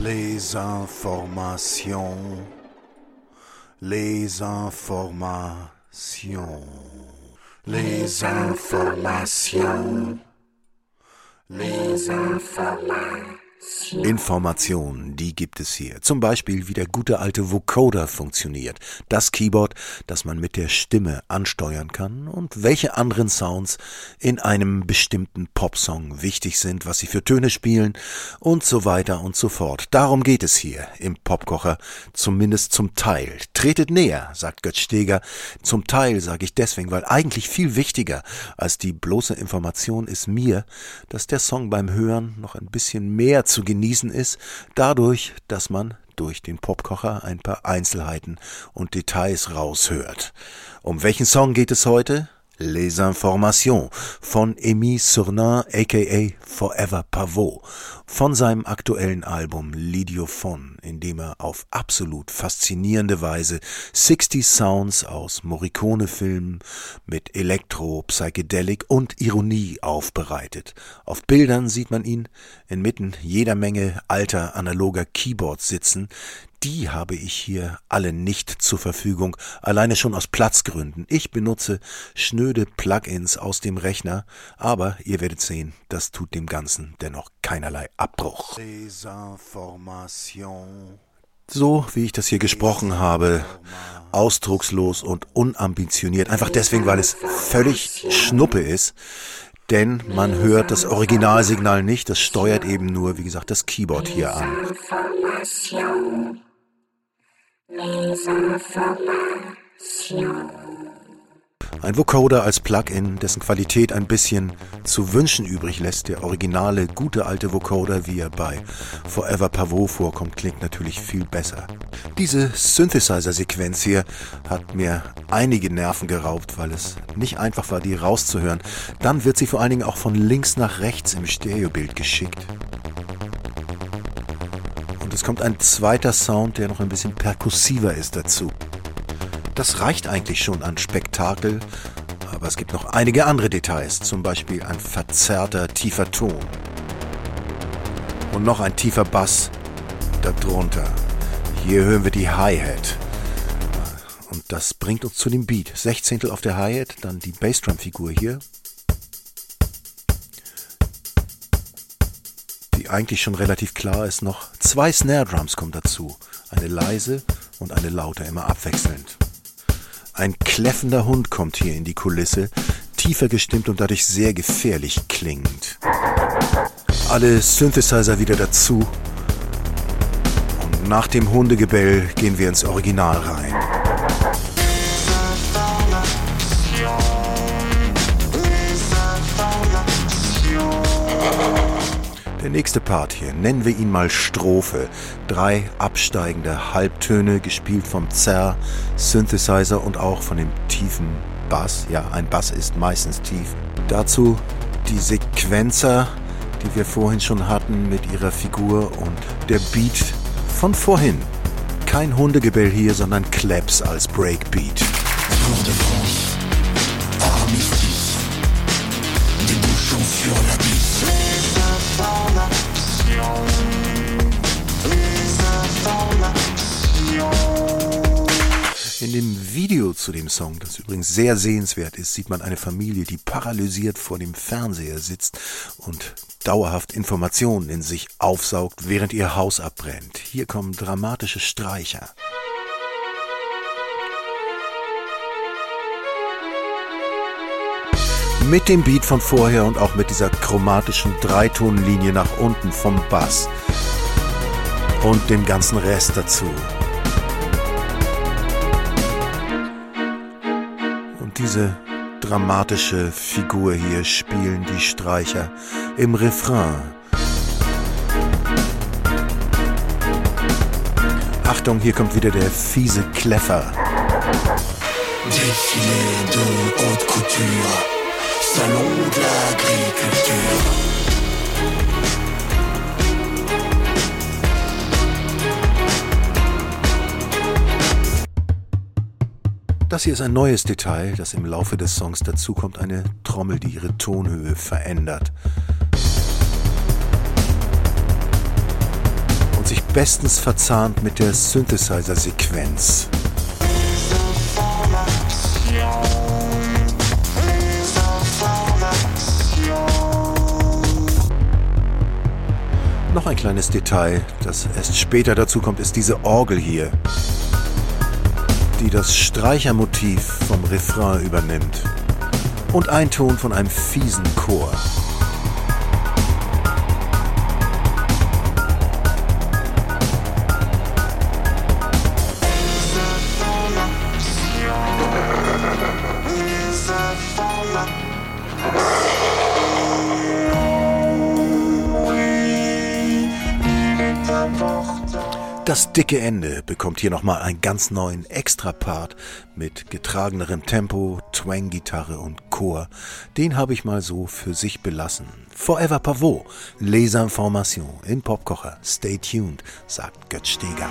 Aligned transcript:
Les 0.00 0.56
informations. 0.56 2.18
Les 3.80 4.42
informations. 4.42 5.62
Les 7.66 8.22
informations. 8.22 10.18
Les 11.48 12.10
informations. 12.10 13.43
Informationen, 13.92 15.16
die 15.16 15.34
gibt 15.34 15.60
es 15.60 15.74
hier. 15.74 16.00
Zum 16.00 16.20
Beispiel, 16.20 16.68
wie 16.68 16.74
der 16.74 16.86
gute 16.86 17.18
alte 17.18 17.50
Vocoder 17.52 18.06
funktioniert. 18.06 18.78
Das 19.08 19.32
Keyboard, 19.32 19.74
das 20.06 20.24
man 20.24 20.38
mit 20.38 20.56
der 20.56 20.68
Stimme 20.68 21.22
ansteuern 21.28 21.92
kann 21.92 22.28
und 22.28 22.62
welche 22.62 22.96
anderen 22.96 23.28
Sounds 23.28 23.78
in 24.18 24.38
einem 24.38 24.86
bestimmten 24.86 25.48
Popsong 25.54 26.22
wichtig 26.22 26.58
sind, 26.58 26.86
was 26.86 26.98
sie 26.98 27.06
für 27.06 27.22
Töne 27.22 27.50
spielen 27.50 27.94
und 28.40 28.64
so 28.64 28.84
weiter 28.84 29.20
und 29.20 29.36
so 29.36 29.48
fort. 29.48 29.86
Darum 29.90 30.22
geht 30.22 30.42
es 30.42 30.56
hier 30.56 30.86
im 30.98 31.16
Popkocher, 31.16 31.78
zumindest 32.12 32.72
zum 32.72 32.94
Teil. 32.94 33.38
Tretet 33.52 33.90
näher, 33.90 34.30
sagt 34.34 34.62
Götz 34.62 34.78
Steger. 34.78 35.20
Zum 35.62 35.86
Teil 35.86 36.20
sage 36.20 36.44
ich 36.44 36.54
deswegen, 36.54 36.90
weil 36.90 37.04
eigentlich 37.04 37.48
viel 37.48 37.76
wichtiger 37.76 38.22
als 38.56 38.78
die 38.78 38.92
bloße 38.92 39.34
Information 39.34 40.06
ist 40.06 40.26
mir, 40.26 40.64
dass 41.08 41.26
der 41.26 41.38
Song 41.38 41.70
beim 41.70 41.90
Hören 41.90 42.34
noch 42.40 42.54
ein 42.54 42.66
bisschen 42.66 43.14
mehr 43.14 43.44
zu 43.54 43.64
genießen 43.64 44.10
ist, 44.10 44.38
dadurch, 44.74 45.32
dass 45.48 45.70
man 45.70 45.94
durch 46.16 46.42
den 46.42 46.58
Popkocher 46.58 47.24
ein 47.24 47.38
paar 47.38 47.64
Einzelheiten 47.64 48.38
und 48.72 48.94
Details 48.94 49.54
raushört. 49.54 50.32
Um 50.82 51.02
welchen 51.02 51.26
Song 51.26 51.54
geht 51.54 51.70
es 51.70 51.86
heute? 51.86 52.28
Les 52.58 53.00
Informations 53.00 53.90
von 54.20 54.54
Amy 54.64 54.98
Surnin 54.98 55.64
aka 55.72 56.34
Forever 56.40 57.04
Pavot 57.10 57.60
von 58.06 58.32
seinem 58.36 58.64
aktuellen 58.64 59.24
Album 59.24 59.72
Lidiophon, 59.72 60.76
in 60.82 61.00
dem 61.00 61.18
er 61.18 61.40
auf 61.40 61.66
absolut 61.72 62.30
faszinierende 62.30 63.20
Weise 63.20 63.58
60 63.92 64.46
Sounds 64.46 65.04
aus 65.04 65.42
Morricone-Filmen 65.42 66.60
mit 67.06 67.34
Elektro, 67.34 68.04
Psychedelic 68.06 68.84
und 68.86 69.20
Ironie 69.20 69.78
aufbereitet. 69.82 70.74
Auf 71.04 71.24
Bildern 71.24 71.68
sieht 71.68 71.90
man 71.90 72.04
ihn 72.04 72.28
inmitten 72.68 73.14
jeder 73.20 73.56
Menge 73.56 74.00
alter 74.06 74.54
analoger 74.54 75.04
Keyboards 75.04 75.66
sitzen, 75.66 76.08
die 76.64 76.88
habe 76.88 77.14
ich 77.14 77.34
hier 77.34 77.78
alle 77.88 78.12
nicht 78.12 78.62
zur 78.62 78.78
Verfügung, 78.78 79.36
alleine 79.60 79.96
schon 79.96 80.14
aus 80.14 80.26
Platzgründen. 80.26 81.06
Ich 81.08 81.30
benutze 81.30 81.78
schnöde 82.14 82.64
Plugins 82.64 83.36
aus 83.36 83.60
dem 83.60 83.76
Rechner, 83.76 84.24
aber 84.56 84.96
ihr 85.04 85.20
werdet 85.20 85.42
sehen, 85.42 85.74
das 85.90 86.10
tut 86.10 86.34
dem 86.34 86.46
Ganzen 86.46 86.94
dennoch 87.02 87.28
keinerlei 87.42 87.88
Abbruch. 87.98 88.56
So 91.50 91.84
wie 91.92 92.06
ich 92.06 92.12
das 92.12 92.28
hier 92.28 92.38
gesprochen 92.38 92.98
habe, 92.98 93.44
ausdruckslos 94.10 95.02
und 95.02 95.26
unambitioniert, 95.34 96.30
einfach 96.30 96.48
deswegen, 96.48 96.86
weil 96.86 96.98
es 96.98 97.14
völlig 97.14 98.06
Schnuppe 98.08 98.60
ist, 98.60 98.94
denn 99.68 100.02
man 100.08 100.34
hört 100.34 100.70
das 100.70 100.86
Originalsignal 100.86 101.82
nicht, 101.82 102.08
das 102.08 102.18
steuert 102.18 102.64
eben 102.64 102.86
nur, 102.86 103.18
wie 103.18 103.24
gesagt, 103.24 103.50
das 103.50 103.66
Keyboard 103.66 104.08
hier 104.08 104.34
an. 104.34 104.66
Ein 111.82 111.96
Vocoder 111.96 112.44
als 112.44 112.60
Plugin, 112.60 113.18
dessen 113.18 113.40
Qualität 113.40 113.92
ein 113.92 114.06
bisschen 114.06 114.52
zu 114.84 115.12
wünschen 115.12 115.44
übrig 115.44 115.80
lässt. 115.80 116.08
Der 116.08 116.22
originale, 116.22 116.86
gute 116.86 117.26
alte 117.26 117.52
Vocoder, 117.52 118.06
wie 118.06 118.20
er 118.20 118.30
bei 118.30 118.62
Forever 119.08 119.48
Pavot 119.48 119.90
vorkommt, 119.90 120.36
klingt 120.36 120.62
natürlich 120.62 121.00
viel 121.00 121.24
besser. 121.24 121.66
Diese 122.16 122.48
Synthesizer-Sequenz 122.54 123.82
hier 123.82 124.04
hat 124.48 124.74
mir 124.74 125.02
einige 125.30 125.72
Nerven 125.72 126.06
geraubt, 126.06 126.58
weil 126.58 126.70
es 126.70 126.96
nicht 127.16 127.38
einfach 127.38 127.70
war, 127.70 127.80
die 127.80 127.94
rauszuhören. 127.94 128.60
Dann 129.00 129.24
wird 129.24 129.36
sie 129.36 129.46
vor 129.46 129.60
allen 129.60 129.70
Dingen 129.70 129.82
auch 129.82 129.96
von 129.96 130.14
links 130.14 130.56
nach 130.56 130.80
rechts 130.80 131.14
im 131.14 131.26
Stereobild 131.26 131.96
geschickt 131.96 132.46
es 135.14 135.22
kommt 135.22 135.40
ein 135.42 135.60
zweiter 135.60 136.12
Sound, 136.12 136.58
der 136.58 136.66
noch 136.66 136.80
ein 136.80 136.88
bisschen 136.88 137.14
perkussiver 137.14 137.94
ist 137.94 138.16
dazu. 138.16 138.50
Das 139.54 139.78
reicht 139.78 140.08
eigentlich 140.08 140.42
schon 140.42 140.64
an 140.64 140.76
Spektakel, 140.76 141.60
aber 142.32 142.48
es 142.48 142.56
gibt 142.56 142.72
noch 142.72 142.86
einige 142.86 143.24
andere 143.26 143.48
Details, 143.48 144.00
zum 144.00 144.24
Beispiel 144.24 144.64
ein 144.64 144.80
verzerrter 144.80 145.68
tiefer 145.68 146.10
Ton. 146.10 146.34
Und 148.32 148.42
noch 148.42 148.58
ein 148.58 148.74
tiefer 148.74 149.04
Bass 149.04 149.52
darunter. 150.20 150.92
Hier 151.64 151.84
hören 151.84 152.02
wir 152.02 152.10
die 152.10 152.28
Hi-Hat. 152.28 152.98
Und 154.32 154.42
das 154.48 154.74
bringt 154.74 155.04
uns 155.04 155.14
zu 155.14 155.30
dem 155.30 155.46
Beat. 155.46 155.70
Sechzehntel 155.76 156.32
auf 156.32 156.40
der 156.40 156.56
Hi-Hat, 156.56 156.96
dann 157.02 157.20
die 157.20 157.30
Bassdrum-Figur 157.30 158.10
hier. 158.10 158.40
Eigentlich 162.90 163.22
schon 163.22 163.34
relativ 163.34 163.74
klar 163.74 164.06
ist, 164.06 164.22
noch 164.22 164.52
zwei 164.58 164.92
Snare 164.92 165.24
Drums 165.24 165.56
kommen 165.56 165.72
dazu. 165.72 166.16
Eine 166.50 166.68
leise 166.68 167.22
und 167.58 167.72
eine 167.72 167.88
laute, 167.88 168.24
immer 168.24 168.48
abwechselnd. 168.48 169.16
Ein 170.12 170.38
kläffender 170.38 171.06
Hund 171.06 171.30
kommt 171.30 171.56
hier 171.56 171.74
in 171.74 171.84
die 171.84 171.94
Kulisse, 171.94 172.50
tiefer 172.96 173.28
gestimmt 173.28 173.68
und 173.68 173.80
dadurch 173.80 174.06
sehr 174.06 174.32
gefährlich 174.32 175.08
klingend. 175.08 175.78
Alle 177.08 177.40
Synthesizer 177.42 178.18
wieder 178.18 178.36
dazu. 178.36 178.86
Und 180.62 180.88
nach 180.88 181.06
dem 181.06 181.30
Hundegebell 181.30 182.08
gehen 182.14 182.38
wir 182.38 182.48
ins 182.48 182.64
Original 182.64 183.16
rein. 183.16 183.73
Der 192.44 192.50
nächste 192.50 192.78
Part 192.78 193.14
hier, 193.14 193.32
nennen 193.32 193.64
wir 193.64 193.74
ihn 193.74 193.90
mal 193.90 194.10
Strophe. 194.10 194.90
Drei 195.28 195.64
absteigende 195.78 196.74
Halbtöne, 196.74 197.40
gespielt 197.40 197.86
vom 197.86 198.10
Zerr, 198.10 198.58
Synthesizer 198.96 199.82
und 199.82 199.96
auch 199.96 200.20
von 200.20 200.36
dem 200.36 200.50
tiefen 200.68 201.06
Bass. 201.48 201.86
Ja, 201.88 202.06
ein 202.12 202.28
Bass 202.28 202.50
ist 202.50 202.76
meistens 202.76 203.22
tief. 203.22 203.54
Dazu 203.88 204.36
die 204.90 204.98
Sequenzer, 204.98 206.06
die 206.62 206.76
wir 206.76 206.84
vorhin 206.84 207.18
schon 207.18 207.48
hatten 207.48 207.88
mit 207.88 208.12
ihrer 208.12 208.30
Figur 208.30 208.92
und 208.98 209.48
der 209.48 209.58
Beat 209.72 210.04
von 210.54 210.74
vorhin. 210.74 211.16
Kein 211.86 212.14
Hundegebell 212.14 212.70
hier, 212.70 212.92
sondern 212.92 213.24
Claps 213.30 213.80
als 213.80 214.06
Breakbeat. 214.06 214.84
In 229.04 229.12
dem 229.12 229.36
Video 229.52 229.92
zu 229.92 230.12
dem 230.12 230.30
Song, 230.30 230.58
das 230.60 230.78
übrigens 230.78 231.14
sehr 231.14 231.36
sehenswert 231.36 231.96
ist, 231.96 232.14
sieht 232.14 232.30
man 232.30 232.40
eine 232.40 232.56
Familie, 232.56 233.04
die 233.04 233.18
paralysiert 233.18 233.98
vor 233.98 234.18
dem 234.18 234.32
Fernseher 234.32 234.98
sitzt 234.98 235.38
und 235.76 236.14
dauerhaft 236.42 236.94
Informationen 236.94 237.68
in 237.68 237.82
sich 237.82 238.08
aufsaugt, 238.18 238.88
während 238.88 239.12
ihr 239.12 239.36
Haus 239.36 239.60
abbrennt. 239.60 240.16
Hier 240.16 240.46
kommen 240.46 240.72
dramatische 240.72 241.38
Streicher. 241.38 242.08
Mit 248.48 248.70
dem 248.70 248.82
Beat 248.84 249.04
von 249.04 249.20
vorher 249.20 249.66
und 249.66 249.76
auch 249.76 249.96
mit 249.96 250.08
dieser 250.08 250.30
chromatischen 250.30 251.12
Dreitonlinie 251.20 252.14
nach 252.14 252.38
unten 252.38 252.72
vom 252.72 252.98
Bass 253.10 253.50
und 255.02 255.28
dem 255.28 255.44
ganzen 255.44 255.76
Rest 255.76 256.12
dazu. 256.16 256.46
Diese 261.44 261.76
dramatische 262.22 263.12
Figur 263.12 263.74
hier 263.74 264.02
spielen 264.02 264.64
die 264.64 264.80
Streicher 264.80 265.50
im 265.98 266.14
Refrain. 266.14 266.80
Achtung, 271.46 271.80
hier 271.80 271.92
kommt 271.92 272.14
wieder 272.16 272.30
der 272.30 272.50
fiese 272.50 273.02
Kleffer. 273.12 273.70
Défilé 275.28 276.04
de 276.32 276.46
haute 276.80 277.06
couture. 277.12 277.76
Salon 278.40 278.94
de 279.14 279.20
l'agriculture. 279.20 279.83
Das 290.04 290.06
hier 290.06 290.12
ist 290.12 290.20
ein 290.20 290.34
neues 290.34 290.64
Detail, 290.64 291.14
das 291.16 291.32
im 291.32 291.46
Laufe 291.46 291.78
des 291.78 291.96
Songs 291.96 292.18
dazukommt, 292.18 292.78
eine 292.78 293.04
Trommel, 293.22 293.58
die 293.58 293.68
ihre 293.68 293.96
Tonhöhe 293.96 294.54
verändert. 294.54 295.32
Und 299.56 299.66
sich 299.66 299.82
bestens 299.82 300.38
verzahnt 300.38 301.02
mit 301.02 301.20
der 301.20 301.32
Synthesizer-Sequenz. 301.32 303.08
Noch 313.14 313.24
ein 313.24 313.36
kleines 313.36 313.70
Detail, 313.70 314.20
das 314.42 314.68
erst 314.76 314.98
später 314.98 315.34
dazu 315.34 315.62
kommt, 315.62 315.80
ist 315.80 315.96
diese 315.96 316.22
Orgel 316.26 316.58
hier, 316.58 316.92
die 318.84 318.90
das 318.90 319.16
Streichermotiv 319.16 320.22
vom 320.22 320.62
Refrain 320.64 321.24
übernimmt. 321.24 321.84
Und 322.74 322.90
ein 322.90 323.10
Ton 323.10 323.38
von 323.38 323.54
einem 323.54 323.70
fiesen 323.70 324.24
Chor. 324.36 324.70
Das 345.64 345.94
dicke 345.94 346.20
Ende 346.20 346.62
bekommt 346.62 347.00
hier 347.00 347.08
nochmal 347.08 347.40
einen 347.40 347.62
ganz 347.62 347.90
neuen 347.90 348.26
Extra-Part 348.26 349.16
mit 349.56 349.90
getragenerem 349.90 350.66
Tempo, 350.66 351.20
Twang-Gitarre 351.32 352.18
und 352.18 352.50
Chor. 352.50 352.90
Den 353.38 353.56
habe 353.56 353.72
ich 353.72 353.82
mal 353.82 354.02
so 354.02 354.26
für 354.26 354.52
sich 354.52 354.82
belassen. 354.82 355.26
Forever 355.48 356.00
Pavot, 356.00 356.44
Les 356.80 357.14
Informations 357.14 358.06
in 358.06 358.20
Popkocher. 358.20 358.76
Stay 358.84 359.16
tuned, 359.16 359.64
sagt 359.86 360.28
Götz 360.28 360.48
Steger. 360.48 360.90